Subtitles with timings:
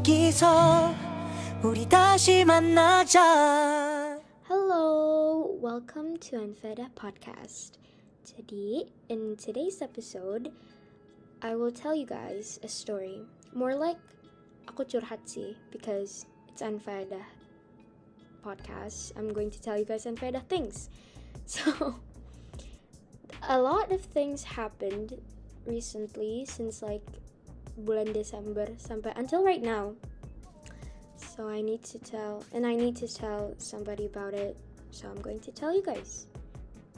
[0.00, 0.94] 여기서
[1.62, 4.18] 우리 다시 만나자
[4.48, 7.76] Hello, welcome to Unfeda Podcast.
[8.24, 10.50] Jadi, in today's episode,
[11.42, 13.20] I will tell you guys a story.
[13.52, 14.00] More like
[14.64, 17.20] aku curhat sih, because it's Unfeda
[18.40, 19.12] Podcast.
[19.12, 20.88] I'm going to tell you guys Unfeda things.
[21.44, 22.00] So,
[23.44, 25.20] a lot of things happened
[25.68, 27.04] recently since like
[27.81, 29.97] bulan Desember sampai until right now.
[31.17, 34.57] So I need to tell, and I need to tell somebody about it.
[34.91, 36.27] So I'm going to tell you guys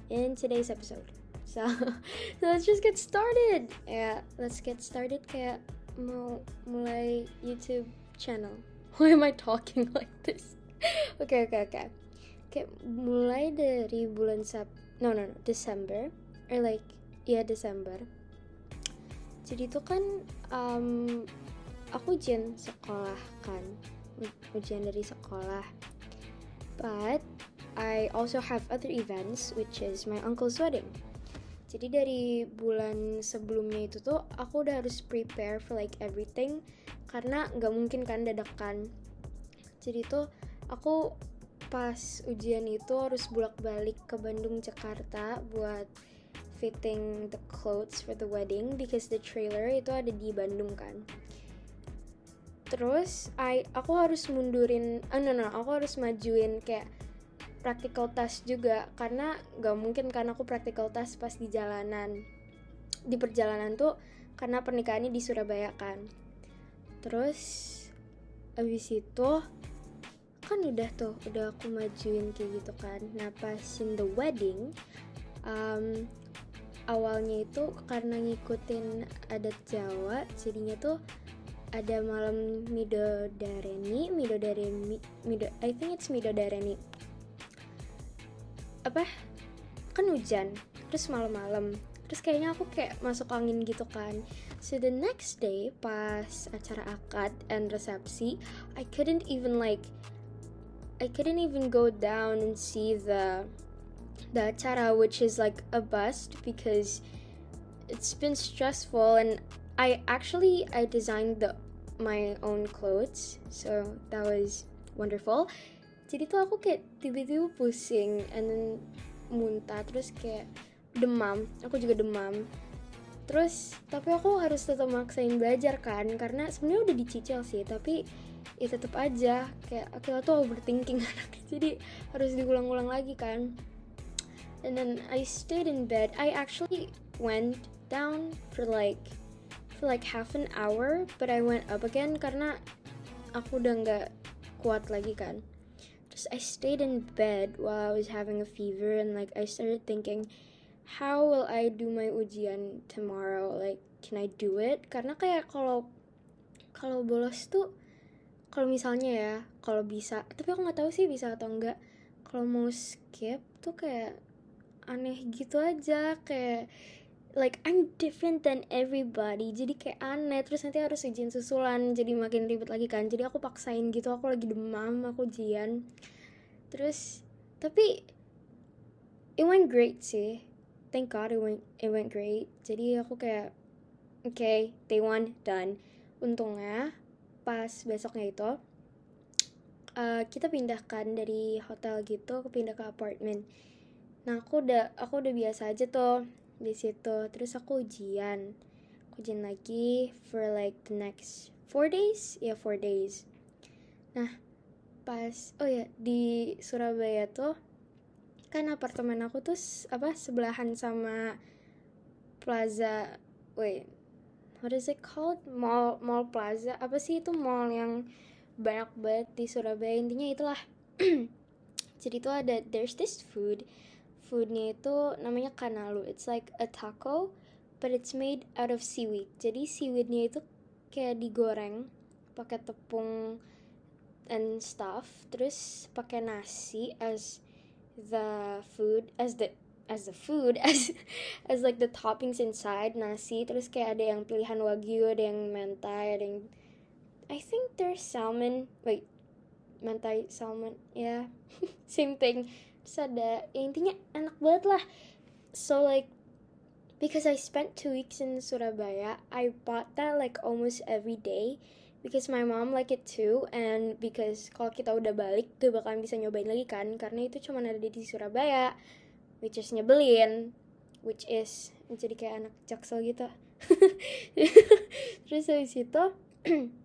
[0.09, 1.05] in today's episode.
[1.45, 1.67] So,
[2.39, 3.69] so let's just get started.
[3.87, 5.27] Yeah, let's get started.
[5.27, 5.61] Kayak
[5.99, 7.85] mau mulai YouTube
[8.17, 8.53] channel.
[8.97, 10.55] Why am I talking like this?
[11.21, 11.87] okay, okay, okay.
[12.49, 14.69] Kayak mulai dari bulan Sep,
[15.01, 16.09] no, no, no, December,
[16.49, 16.83] or like,
[17.25, 18.01] yeah, December.
[19.43, 20.01] Jadi itu kan
[20.49, 21.23] um,
[21.91, 23.63] aku ujian sekolah kan,
[24.55, 25.63] ujian dari sekolah.
[26.79, 27.21] But
[27.77, 30.87] I also have other events, which is my uncle's wedding.
[31.73, 36.61] Jadi dari bulan sebelumnya itu tuh aku udah harus prepare for like everything
[37.09, 38.93] karena nggak mungkin kan dadakan.
[39.81, 40.29] Jadi tuh
[40.69, 41.17] aku
[41.73, 41.97] pas
[42.29, 45.89] ujian itu harus bolak-balik ke Bandung Jakarta buat
[46.63, 51.03] fitting the clothes for the wedding because the trailer itu ada di Bandung kan.
[52.71, 56.87] Terus I aku harus mundurin, ah no no, aku harus majuin kayak
[57.59, 62.23] practical test juga karena gak mungkin kan aku practical test pas di jalanan.
[63.03, 63.99] Di perjalanan tuh
[64.39, 65.99] karena pernikahannya di Surabaya kan.
[67.03, 67.39] Terus
[68.55, 69.31] abis itu
[70.47, 73.03] kan udah tuh udah aku majuin kayak gitu kan.
[73.19, 74.71] Nah pas in the wedding
[75.43, 76.07] um,
[76.87, 80.97] awalnya itu karena ngikutin adat Jawa jadinya tuh
[81.73, 86.77] ada malam Midodareni Midodareni Mido I think it's Midodareni.
[88.85, 89.07] Apa?
[89.95, 90.53] Kan hujan
[90.93, 91.73] terus malam-malam.
[92.05, 94.21] Terus kayaknya aku kayak masuk angin gitu kan.
[94.61, 98.37] So the next day pas acara akad and resepsi
[98.77, 99.81] I couldn't even like
[101.01, 103.49] I couldn't even go down and see the
[104.31, 107.01] the acara which is like a bust because
[107.89, 109.41] it's been stressful and
[109.77, 111.55] I actually I designed the
[111.99, 115.49] my own clothes so that was wonderful.
[116.07, 118.65] Jadi tuh aku kayak tiba-tiba pusing and then
[119.33, 120.45] muntah terus kayak
[120.93, 122.45] demam aku juga demam.
[123.25, 128.05] Terus tapi aku harus tetap maksain belajar kan karena sebenarnya udah dicicil sih tapi
[128.59, 131.79] ya tetap aja kayak aku tuh overthinking anak jadi
[132.13, 133.55] harus diulang-ulang lagi kan
[134.63, 136.15] and then I stayed in bed.
[136.17, 138.99] I actually went down for like
[139.79, 142.57] for like half an hour but I went up again karena
[143.35, 144.07] aku udah nggak
[144.63, 145.43] kuat lagi kan.
[146.09, 149.83] Just I stayed in bed while I was having a fever and like I started
[149.83, 150.29] thinking
[150.99, 153.51] how will I do my ujian tomorrow?
[153.51, 154.87] Like can I do it?
[154.87, 155.89] Karena kayak kalau
[156.71, 157.71] kalau bolos tuh
[158.53, 159.33] kalau misalnya ya
[159.65, 161.81] kalau bisa tapi aku nggak tahu sih bisa atau enggak
[162.21, 164.19] kalau mau skip tuh kayak
[164.87, 166.67] aneh gitu aja kayak
[167.33, 169.53] like I'm different than everybody.
[169.53, 173.09] Jadi kayak aneh terus nanti harus ujian susulan jadi makin ribet lagi kan.
[173.09, 175.85] Jadi aku paksain gitu aku lagi demam aku ujian.
[176.69, 177.25] Terus
[177.57, 178.05] tapi
[179.37, 180.45] it went great sih.
[180.93, 182.45] Thank god it went it went great.
[182.61, 183.49] Jadi aku kayak
[184.21, 185.81] oke okay, day one done.
[186.21, 186.93] Untungnya
[187.43, 188.49] pas besoknya itu
[189.97, 193.43] uh, kita pindahkan dari hotel gitu ke pindah ke apartemen
[194.23, 196.27] nah aku udah aku udah biasa aja tuh
[196.61, 197.27] di situ.
[197.29, 198.55] Terus aku ujian.
[199.11, 202.39] Aku ujian lagi for like the next four days?
[202.39, 203.27] Ya yeah, four days.
[204.15, 204.39] Nah
[205.03, 207.59] pas oh ya di Surabaya tuh
[208.47, 209.59] kan apartemen aku tuh
[209.91, 211.35] apa sebelahan sama
[212.39, 213.19] plaza
[213.59, 213.83] wait
[214.63, 215.43] what is it called?
[215.43, 216.79] Mall mall plaza.
[216.79, 218.07] Apa sih itu mall yang
[218.55, 219.99] banyak banget di Surabaya?
[219.99, 220.61] Intinya itulah.
[222.01, 223.67] Jadi tuh ada there's this food
[224.33, 227.29] foodnya itu namanya kanalu it's like a taco
[227.77, 230.41] but it's made out of seaweed jadi seaweednya itu
[230.89, 231.93] kayak digoreng
[232.33, 233.37] pakai tepung
[234.25, 237.45] and stuff terus pakai nasi as
[237.93, 239.53] the food as the
[239.85, 240.89] as the food as
[241.45, 246.17] as like the toppings inside nasi terus kayak ada yang pilihan wagyu ada yang mentai
[246.17, 246.49] ada yang
[247.29, 249.05] I think there's salmon wait
[249.85, 251.29] mentai salmon yeah.
[251.85, 252.49] same thing
[252.83, 254.83] terus ada ya intinya enak banget lah.
[255.55, 256.11] So like
[256.99, 261.59] because I spent two weeks in Surabaya I bought that like almost every day
[262.03, 263.47] because my mom like it too.
[263.55, 267.63] And because kalau kita udah balik gak bakalan bisa nyobain lagi kan karena itu cuma
[267.63, 268.75] ada di Surabaya
[269.39, 270.51] which is nyebelin
[271.03, 273.27] which is jadi kayak anak jaksel gitu.
[275.27, 276.03] Terus habis itu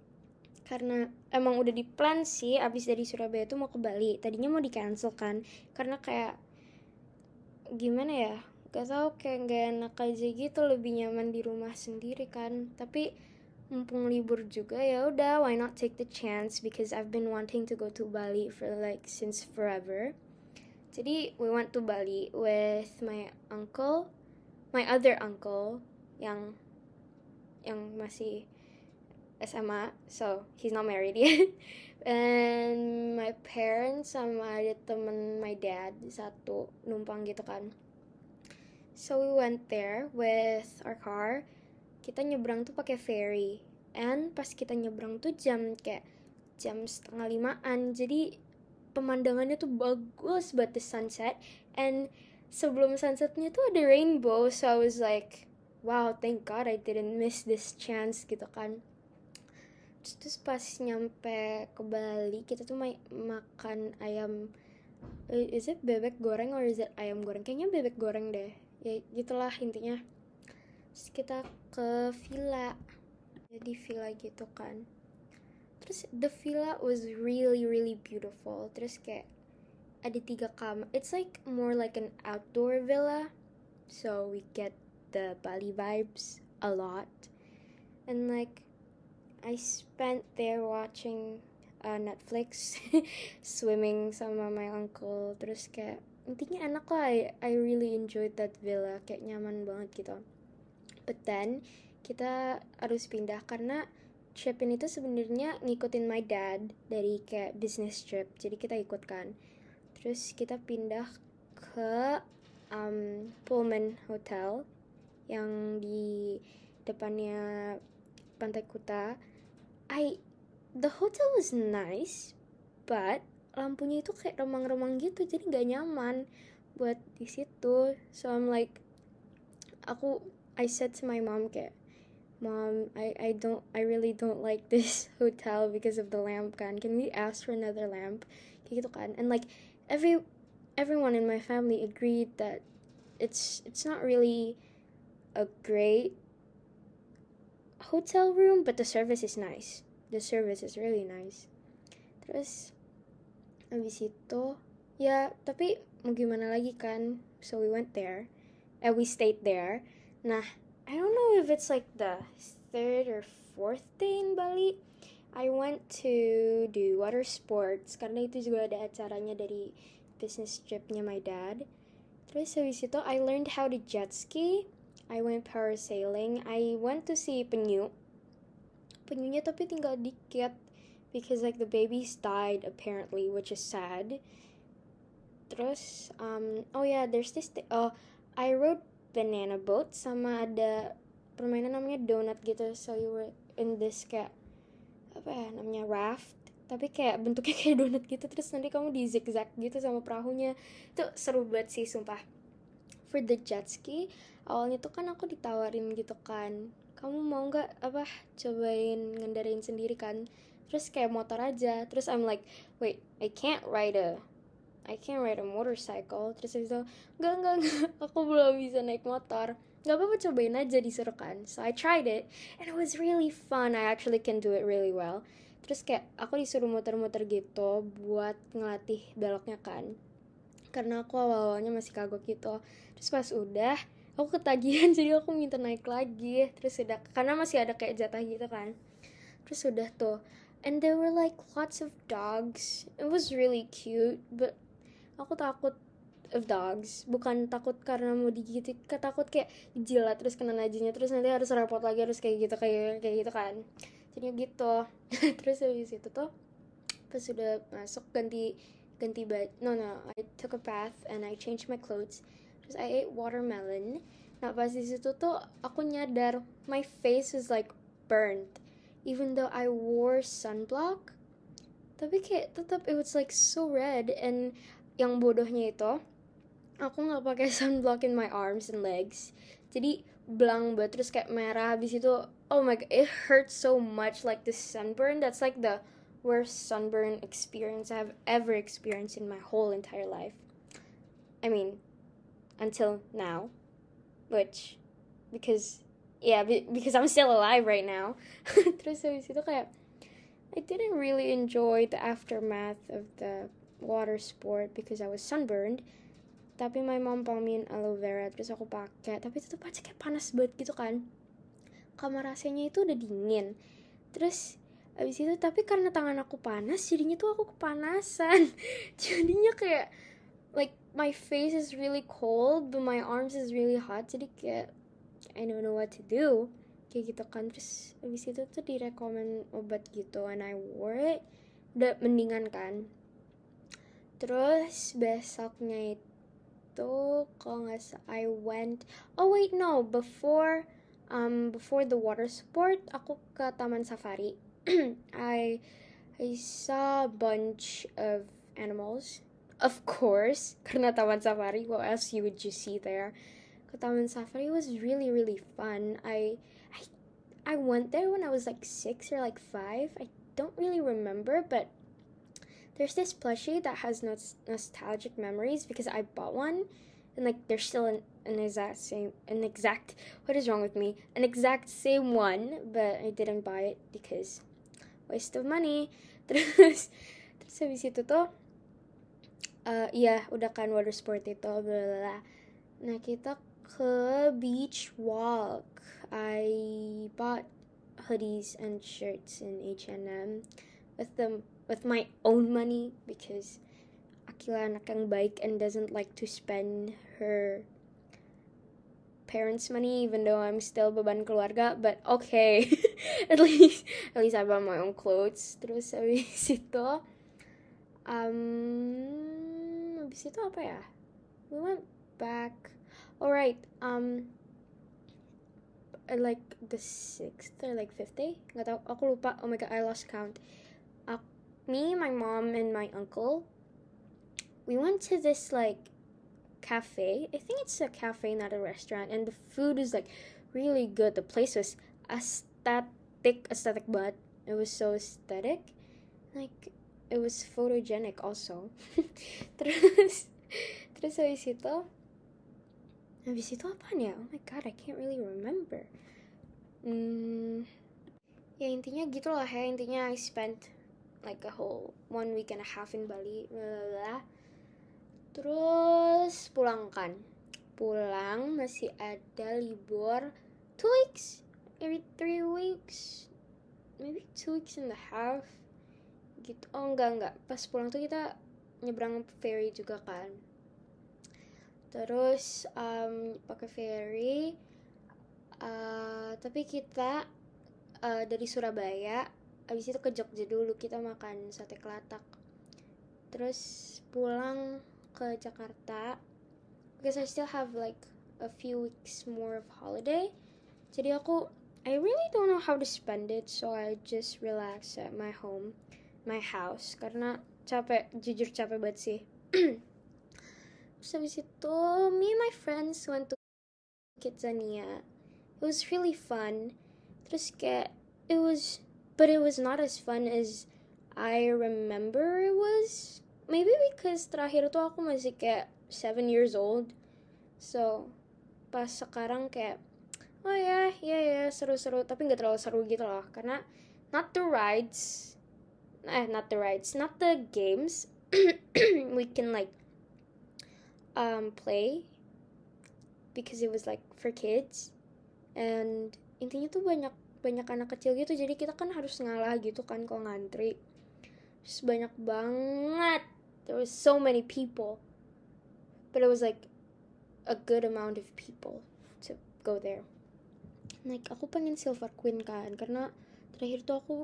[0.69, 4.20] karena emang udah di plan sih abis dari Surabaya tuh mau ke Bali.
[4.20, 5.41] Tadinya mau di cancel kan
[5.73, 6.37] karena kayak
[7.73, 8.37] gimana ya
[8.69, 12.69] gak tau kayak gak enak aja gitu lebih nyaman di rumah sendiri kan.
[12.76, 13.17] Tapi
[13.73, 16.61] mumpung libur juga ya udah why not take the chance?
[16.61, 20.12] Because I've been wanting to go to Bali for like since forever.
[20.93, 24.12] Jadi we went to Bali with my uncle
[24.73, 25.81] my other uncle
[26.20, 26.53] yang
[27.65, 28.44] yang masih
[29.43, 31.49] SMA so he's not married yet.
[32.06, 37.75] And my parents sama ada temen my dad satu numpang gitu kan.
[38.94, 41.43] So we went there with our car.
[42.02, 43.58] Kita nyebrang tuh pakai ferry.
[43.99, 46.06] And pas kita nyebrang tuh jam kayak
[46.56, 47.99] jam setengah limaan.
[47.99, 48.38] Jadi
[48.94, 51.34] pemandangannya tuh bagus buat the sunset.
[51.75, 52.11] And
[52.49, 54.49] sebelum sunsetnya tuh ada rainbow.
[54.55, 55.49] So I was like
[55.82, 58.82] wow thank god I didn't miss this chance gitu kan
[60.16, 64.49] terus, pas nyampe ke Bali kita tuh ma makan ayam
[65.28, 67.44] eh, is it bebek goreng or is it ayam goreng?
[67.44, 68.55] Kayaknya bebek goreng deh.
[68.81, 70.00] Ya gitulah intinya.
[70.94, 71.38] Terus kita
[71.75, 72.78] ke villa.
[73.52, 74.84] Jadi villa gitu kan.
[75.84, 78.72] Terus the villa was really really beautiful.
[78.72, 79.26] Terus kayak
[80.06, 83.32] ada tiga kamar it's like more like an outdoor villa.
[83.88, 84.76] So we get
[85.16, 87.08] the Bali vibes a lot.
[88.05, 88.68] And like
[89.44, 91.43] I spent there watching
[91.85, 92.79] uh, Netflix
[93.43, 99.00] swimming sama my uncle terus kayak intinya enak lah I, I really enjoyed that villa
[99.08, 100.17] kayak nyaman banget gitu.
[101.08, 101.64] But then
[102.05, 103.88] kita harus pindah karena
[104.37, 109.32] trip ini tuh sebenarnya ngikutin my dad dari kayak business trip jadi kita ikut kan.
[109.99, 111.08] Terus kita pindah
[111.58, 112.23] ke
[112.70, 114.62] um, Pullman Hotel
[115.29, 116.38] yang di
[116.84, 117.76] depannya
[118.38, 118.64] Pantai
[119.90, 120.19] I
[120.75, 122.38] the hotel was nice
[122.87, 123.20] but
[123.58, 126.17] lampunya itu kayak remang-remang gitu jadi nggak nyaman
[126.79, 127.99] buat di situ.
[128.14, 128.79] So I'm like
[129.85, 130.23] aku
[130.55, 131.75] I said to my mom kayak
[132.38, 136.79] mom I, I don't I really don't like this hotel because of the lamp kan.
[136.79, 138.23] Can we ask for another lamp?
[138.64, 139.19] Kayak gitu kan.
[139.19, 139.50] And like
[139.91, 140.23] every
[140.79, 142.62] everyone in my family agreed that
[143.19, 144.55] it's it's not really
[145.34, 146.14] a great
[147.78, 151.46] hotel room but the service is nice the service is really nice
[152.26, 152.75] terus
[153.70, 154.58] habis itu
[154.98, 158.26] ya tapi mau gimana lagi kan so we went there
[158.82, 159.86] and we stayed there
[160.26, 160.42] nah
[160.88, 162.16] I don't know if it's like the
[162.72, 163.22] third or
[163.54, 164.81] fourth day in Bali.
[165.36, 169.76] I went to do water sports karena itu juga ada acaranya dari
[170.16, 171.69] business tripnya my dad.
[172.32, 174.64] Terus habis itu I learned how to jet ski.
[175.08, 176.44] I went parasailing.
[176.44, 177.88] I went to see penyu.
[179.08, 180.52] Penyunya tapi tinggal dikit
[181.16, 184.20] because like the babies died apparently, which is sad.
[185.49, 187.96] Terus um oh yeah, there's this oh
[188.37, 188.84] I rode
[189.16, 190.93] banana boat sama ada
[191.38, 194.34] permainan namanya donut gitu so you were in this kayak
[195.15, 196.34] apa ya namanya raft
[196.69, 200.58] tapi kayak bentuknya kayak donut gitu terus nanti kamu di zigzag gitu sama perahunya
[200.93, 202.20] itu seru banget sih sumpah
[203.08, 204.12] for the jet ski
[204.48, 208.03] awalnya tuh kan aku ditawarin gitu kan kamu mau nggak apa
[208.34, 210.27] cobain ngendarain sendiri kan?
[210.67, 212.43] Terus kayak motor aja terus I'm like
[212.82, 214.19] wait I can't ride a
[214.82, 216.34] I can't ride a motorcycle.
[216.34, 216.82] Terus itu
[217.22, 219.55] enggak enggak enggak aku belum bisa naik motor.
[219.86, 221.46] Nggak apa-apa cobain aja disuruh kan.
[221.46, 222.27] So I tried it
[222.58, 223.79] and it was really fun.
[223.79, 225.22] I actually can do it really well.
[225.62, 229.94] Terus kayak aku disuruh muter-muter gitu buat ngelatih beloknya kan
[230.70, 232.60] karena aku awal-awalnya masih kagok gitu.
[232.98, 233.77] Terus pas udah
[234.19, 236.51] aku ketagihan jadi aku minta naik lagi.
[236.58, 238.77] Terus udah karena masih ada kayak jatah gitu kan.
[239.48, 240.19] Terus udah tuh
[240.67, 242.87] and there were like lots of dogs.
[242.98, 244.58] It was really cute but
[245.19, 245.75] aku takut
[246.34, 247.08] of dogs.
[247.08, 251.81] Bukan takut karena mau digigit takut kayak jilat terus kena najinya terus nanti harus repot
[251.81, 253.55] lagi harus kayak gitu kayak kayak gitu kan.
[254.19, 254.75] Jadi gitu.
[255.39, 256.34] Terus habis itu tuh
[257.08, 258.58] pas sudah masuk ganti
[258.98, 262.22] ganti baju no no I took a bath and I changed my clothes.
[262.62, 264.02] Terus I ate watermelon.
[264.43, 267.70] Nah pas di situ tuh aku nyadar my face was like
[268.06, 268.62] burnt
[269.06, 271.19] even though I wore sunblock
[271.98, 274.14] tapi kayak tetap it was like so red.
[274.14, 274.55] And
[274.94, 275.98] yang bodohnya itu
[276.78, 279.34] aku nggak pakai sunblock in my arms and legs.
[279.74, 280.96] Jadi belang banget.
[280.96, 281.74] Terus kayak merah.
[281.74, 282.14] Habis itu
[282.48, 284.22] oh my god, it hurts so much.
[284.22, 285.19] Like the sunburn.
[285.19, 285.82] That's like the
[286.22, 290.32] worst sunburn experience I've ever experienced in my whole entire life.
[291.43, 291.79] I mean,
[292.58, 293.51] until now,
[294.29, 294.77] which
[295.32, 295.81] because
[296.20, 298.17] yeah, because I'm still alive right now.
[300.56, 303.48] I didn't really enjoy the aftermath of the
[303.79, 305.82] water sport because I was sunburned.
[306.58, 310.58] Tapi my mom pamin aloe vera terus aku pakai, tapi tetap aja kayak panas banget
[310.58, 311.06] gitu kan.
[311.94, 313.55] Kamar AC-nya itu udah dingin.
[314.10, 314.57] Terus
[314.98, 318.50] abis itu tapi karena tangan aku panas jadinya tuh aku kepanasan.
[319.02, 319.94] jadinya kayak
[320.50, 324.10] like my face is really cold but my arms is really hot.
[324.10, 324.74] Jadi kayak
[325.38, 326.50] I don't know what to do.
[326.90, 327.55] Kayak gitu kan.
[327.55, 331.22] Terus abis itu tuh direkomend obat gitu and I wore it.
[331.78, 332.90] Udah mendingan kan.
[334.19, 336.94] Terus besoknya itu
[337.38, 338.82] kalau nggak I went
[339.14, 339.86] oh wait no.
[339.86, 340.67] Before
[341.06, 344.47] um before the water sport aku ke taman safari
[345.15, 345.60] I
[346.20, 349.22] I saw a bunch of animals.
[349.60, 353.17] Of course karena taman safari what else you would you see there?
[353.72, 355.96] Ke taman safari was really really fun.
[356.05, 356.37] I
[356.75, 356.84] I
[357.48, 359.96] I went there when I was like six or like five.
[359.96, 361.72] I don't really remember but
[362.77, 364.15] there's this plushie that has no
[364.46, 366.70] nostalgic memories because I bought one
[367.17, 369.96] and like there's still an, an exact same an exact
[370.27, 370.94] what is wrong with me?
[371.17, 374.43] An exact same one but I didn't buy it because
[375.08, 375.88] waste of money.
[376.29, 376.93] Terus
[377.41, 378.29] terus habis itu tuh
[379.65, 382.20] uh, iya udah kan water sport itu bla
[382.84, 385.65] nah kita ke beach walk.
[386.12, 387.48] I bought
[388.08, 390.44] hoodies and shirts in H&M
[390.96, 393.60] with them with my own money because
[394.29, 397.65] Akila anak yang baik and doesn't like to spend her
[399.29, 402.65] parents' money even though I'm still beban keluarga but okay.
[403.31, 403.85] At least
[404.17, 405.61] at least I bought my own clothes.
[405.61, 406.89] Terus habis itu
[408.08, 408.41] um
[410.01, 410.81] habis itu apa ya?
[411.53, 411.85] We went
[412.17, 412.56] back.
[413.20, 414.32] Alright um
[416.08, 418.41] like the sixth or like fifth day?
[418.56, 419.37] Nggak tahu aku lupa.
[419.44, 420.41] Oh my god I lost count.
[421.69, 423.44] Me, my mom, and my uncle,
[424.65, 425.77] we went to this like
[426.69, 427.29] cafe.
[427.32, 430.08] I think it's a cafe, not a restaurant, and the food is like
[430.53, 431.15] really good.
[431.15, 431.77] The place was
[432.10, 434.15] aesthetic, aesthetic, but
[434.46, 435.60] it was so aesthetic.
[436.34, 436.72] Like
[437.10, 438.69] it was photogenic also.
[439.58, 440.29] terus
[440.96, 441.75] terus habis itu
[443.25, 444.13] habis itu apa ya?
[444.13, 445.89] Oh my god, I can't really remember.
[446.84, 447.65] Hmm,
[448.60, 450.69] ya intinya gitulah ya intinya I spent
[451.25, 454.22] like a whole one week and a half in Bali blah,
[455.38, 457.14] terus pulang kan
[457.78, 460.34] pulang masih ada libur
[460.74, 461.46] two weeks
[461.78, 463.30] every three weeks
[464.02, 465.46] maybe two weeks and a half
[466.48, 466.64] gitu.
[466.72, 467.34] Oh enggak enggak.
[467.44, 468.38] Pas pulang tuh kita
[468.80, 470.30] nyebrang ferry juga kan.
[471.90, 474.54] Terus um, pakai ferry
[475.60, 477.26] uh, tapi kita
[478.00, 479.26] uh, dari Surabaya
[479.68, 480.78] abis itu ke Jogja dulu.
[480.78, 482.22] Kita makan sate kelatak.
[483.28, 483.60] Terus
[484.08, 484.80] pulang
[485.15, 486.17] ke Jakarta
[486.98, 488.08] because I still have like
[488.41, 490.31] a few weeks more of holiday.
[490.94, 491.46] Jadi aku
[491.86, 495.72] I really don't know how to spend it so I just relax at my home
[496.27, 496.98] my house.
[496.98, 499.19] Karena capek jujur capek banget sih.
[500.98, 501.79] Terus habis itu
[502.10, 503.36] me and my friends went to
[504.19, 505.06] Kidzania.
[505.58, 506.74] It was really fun.
[507.31, 507.94] Terus kayak
[508.27, 508.82] it was
[509.15, 510.67] but it was not as fun as
[511.15, 513.22] I remember it was.
[513.48, 516.92] Maybe because terakhir tuh aku masih kayak seven years old.
[517.57, 518.12] So
[518.68, 519.81] pas sekarang kayak
[520.44, 523.24] oh ya ya ya seru-seru tapi nggak terlalu seru gitu loh.
[523.33, 523.64] Karena
[524.12, 525.33] not the rides
[526.09, 528.09] eh not the rides not the games
[529.16, 529.72] we can like
[531.16, 532.05] um play
[533.33, 534.92] because it was like for kids.
[535.57, 538.37] And intinya tuh banyak banyak anak kecil gitu.
[538.37, 540.76] Jadi kita kan harus ngalah gitu kan kalau ngantri.
[541.64, 543.22] Terus banyak banget
[543.68, 544.98] there was so many people
[546.12, 546.66] but it was like
[547.46, 548.83] a good amount of people
[549.22, 550.05] to go there.
[551.05, 553.09] Like aku pengen silver queen kan karena
[553.57, 554.16] terakhir tuh aku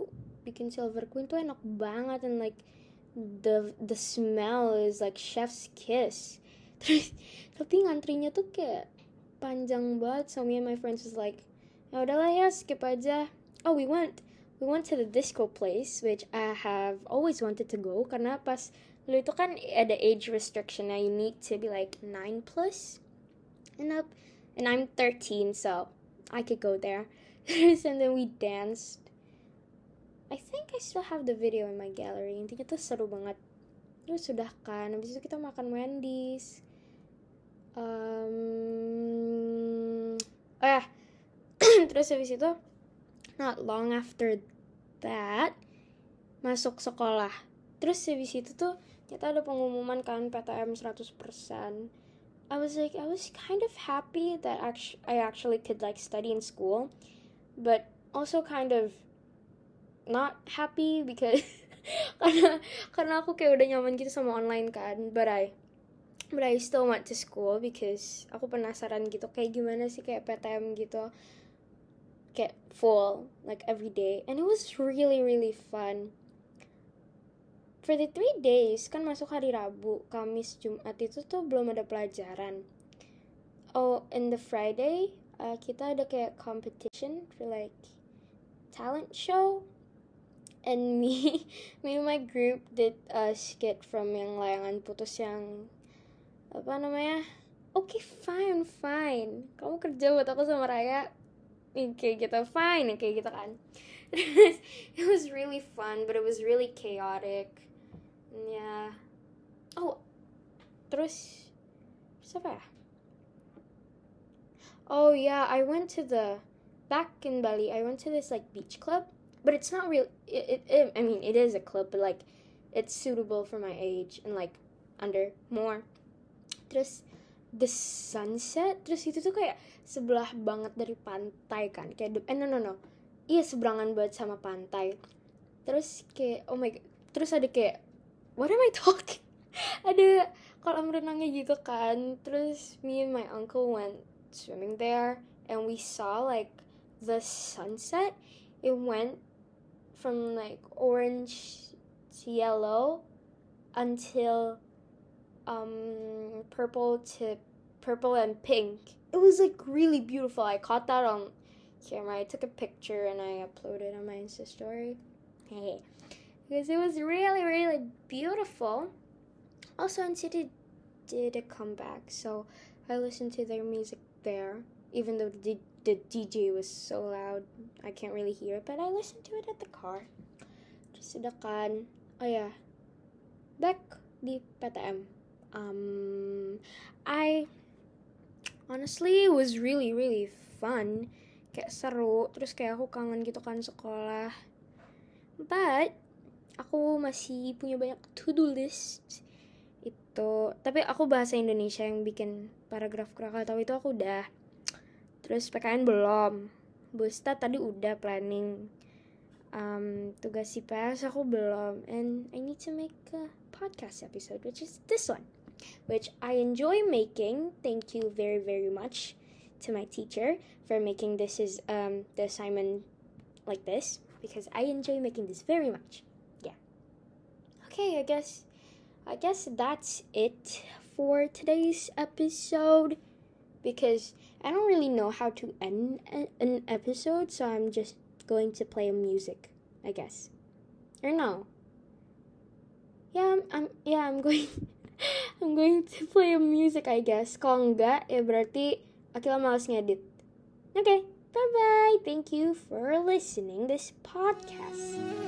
[0.44, 2.60] bikin silver queen tuh enak banget and like
[3.16, 6.42] the the smell is like chef's kiss.
[6.84, 7.16] Terus
[7.56, 8.92] tapi ngantrinya tuh kayak
[9.40, 10.28] panjang banget.
[10.28, 11.40] So me and my friends was like
[11.88, 13.32] ya udahlah ya skip aja.
[13.64, 14.20] Oh we went
[14.60, 18.68] we went to the disco place which I have always wanted to go karena pas
[19.04, 23.04] lu itu kan ada age restriction you need to be like 9 plus
[23.78, 24.06] and up.
[24.56, 25.88] And I'm 13 so
[26.30, 27.06] I could go there.
[27.48, 29.00] And then we danced.
[30.30, 32.38] I think I still have the video in my gallery.
[32.40, 33.36] Intinya tuh seru banget.
[34.08, 36.62] Terus sudah kan habis itu kita makan Wendy's.
[37.74, 38.30] Um,
[40.62, 40.86] eh
[41.90, 42.54] terus habis itu
[43.34, 44.38] not long after
[45.02, 45.58] that
[46.40, 47.34] masuk sekolah.
[47.82, 51.14] Terus habis itu tuh kita ada pengumuman kan PTM 100%
[52.48, 56.32] I was like I was kind of happy that actu- I actually could like study
[56.32, 56.92] in school
[57.56, 58.92] but also kind of
[60.04, 61.40] not happy because
[62.20, 62.60] karena
[62.92, 65.52] karena aku kayak udah nyaman gitu sama online kan but I
[66.32, 70.72] but I still went to school because aku penasaran gitu kayak gimana sih kayak PTM
[70.76, 71.12] gitu
[72.34, 74.26] kayak full like every day.
[74.26, 76.10] And it was really really fun
[77.84, 82.64] three days kan masuk hari Rabu Kamis Jumat itu tuh belum ada pelajaran.
[83.76, 87.76] Oh in the Friday uh, kita ada kayak competition for like
[88.72, 89.68] talent show.
[90.64, 91.44] And me
[91.84, 95.68] me and my group did a skit from yang layangan putus yang
[96.56, 97.20] apa namanya?
[97.76, 99.52] Oke okay, fine fine.
[99.60, 101.12] Kamu kerja buat aku sama Raya.
[101.76, 103.60] Kayak gitu fine kayak gitu kan.
[104.96, 107.64] It was really fun but it was really chaotic
[108.34, 108.90] yeah
[109.78, 109.98] oh
[110.90, 111.46] terus
[112.24, 112.64] siapa ya?
[114.90, 116.42] Oh yeah I went to the
[116.92, 119.08] back in Bali I went to this like beach club
[119.46, 122.20] but it's not real it, it, it I mean it is a club but like
[122.74, 124.58] it's suitable for my age and like
[124.98, 125.86] under more.
[126.68, 127.06] Terus
[127.54, 129.54] the sunset terus itu tuh kayak
[129.86, 132.74] sebelah banget dari pantai kan kayak eh no no no.
[133.30, 134.98] Iya seberangan banget sama pantai.
[135.64, 137.78] Terus kayak oh my god terus ada kayak
[138.34, 139.24] what am I talking
[139.88, 140.30] ada
[140.64, 142.18] kolam renangnya gitu kan.
[142.24, 144.00] Terus me and my uncle went
[144.34, 146.50] swimming there and we saw like
[147.04, 148.16] the sunset.
[148.64, 149.20] It went
[150.00, 151.60] from like orange
[152.20, 153.04] to yellow
[153.76, 154.58] until
[155.44, 157.36] um purple to
[157.84, 158.96] purple and pink.
[159.12, 160.42] It was like really beautiful.
[160.42, 161.30] I caught that on
[161.84, 162.24] camera.
[162.24, 164.96] I took a picture and i uploaded on my insta story.
[165.44, 165.84] Hey
[166.48, 168.92] because it was really really beautiful.
[169.78, 170.50] Also NCT
[171.06, 172.46] did a comeback so
[172.88, 174.58] i listened to their music there
[174.92, 177.42] even though the, the dj was so loud
[177.84, 180.08] i can't really hear it but i listened to it at the car.
[180.94, 181.84] Terus udah kan
[182.24, 182.52] oh yeah.
[183.60, 183.76] back
[184.24, 185.04] di PTM
[185.52, 186.56] um
[187.04, 187.44] I
[188.72, 191.12] honestly was really really fun.
[191.52, 192.32] Kayak seru.
[192.32, 194.32] Terus kayak aku kangen gitu kan sekolah.
[195.36, 195.92] But
[196.58, 199.02] aku masih punya banyak to do list
[199.82, 200.32] itu.
[200.64, 204.24] Tapi aku bahasa Indonesia yang bikin paragraf Krakatau itu aku udah.
[205.24, 206.48] Terus PKN belum.
[206.94, 208.70] Busta tadi udah planning
[209.50, 211.84] um, tugas IPS aku belum.
[211.90, 215.26] And I need to make a podcast episode which is this one
[215.86, 217.52] which I enjoy making.
[217.62, 219.16] Thank you very, very much
[219.62, 220.36] to my teacher
[220.66, 222.84] for making this is um, the assignment
[223.46, 226.02] like this because I enjoy making this very much.
[227.74, 228.46] Okay, I guess
[229.02, 230.62] I guess that's it
[230.94, 233.02] for today's episode
[233.66, 234.14] because
[234.46, 235.98] I don't really know how to end
[236.38, 237.96] an episode, so I'm just
[238.30, 239.50] going to play music,
[239.82, 240.30] I guess.
[241.02, 241.50] Or no.
[243.10, 244.46] Yeah, I'm, I'm yeah, I'm going
[245.42, 247.34] I'm going to play a music I guess.
[247.34, 248.86] Kalau enggak ya berarti
[249.18, 249.98] Akila malas ngedit.
[250.78, 251.02] Okay,
[251.34, 251.98] bye bye.
[252.06, 255.23] Thank you for listening this podcast.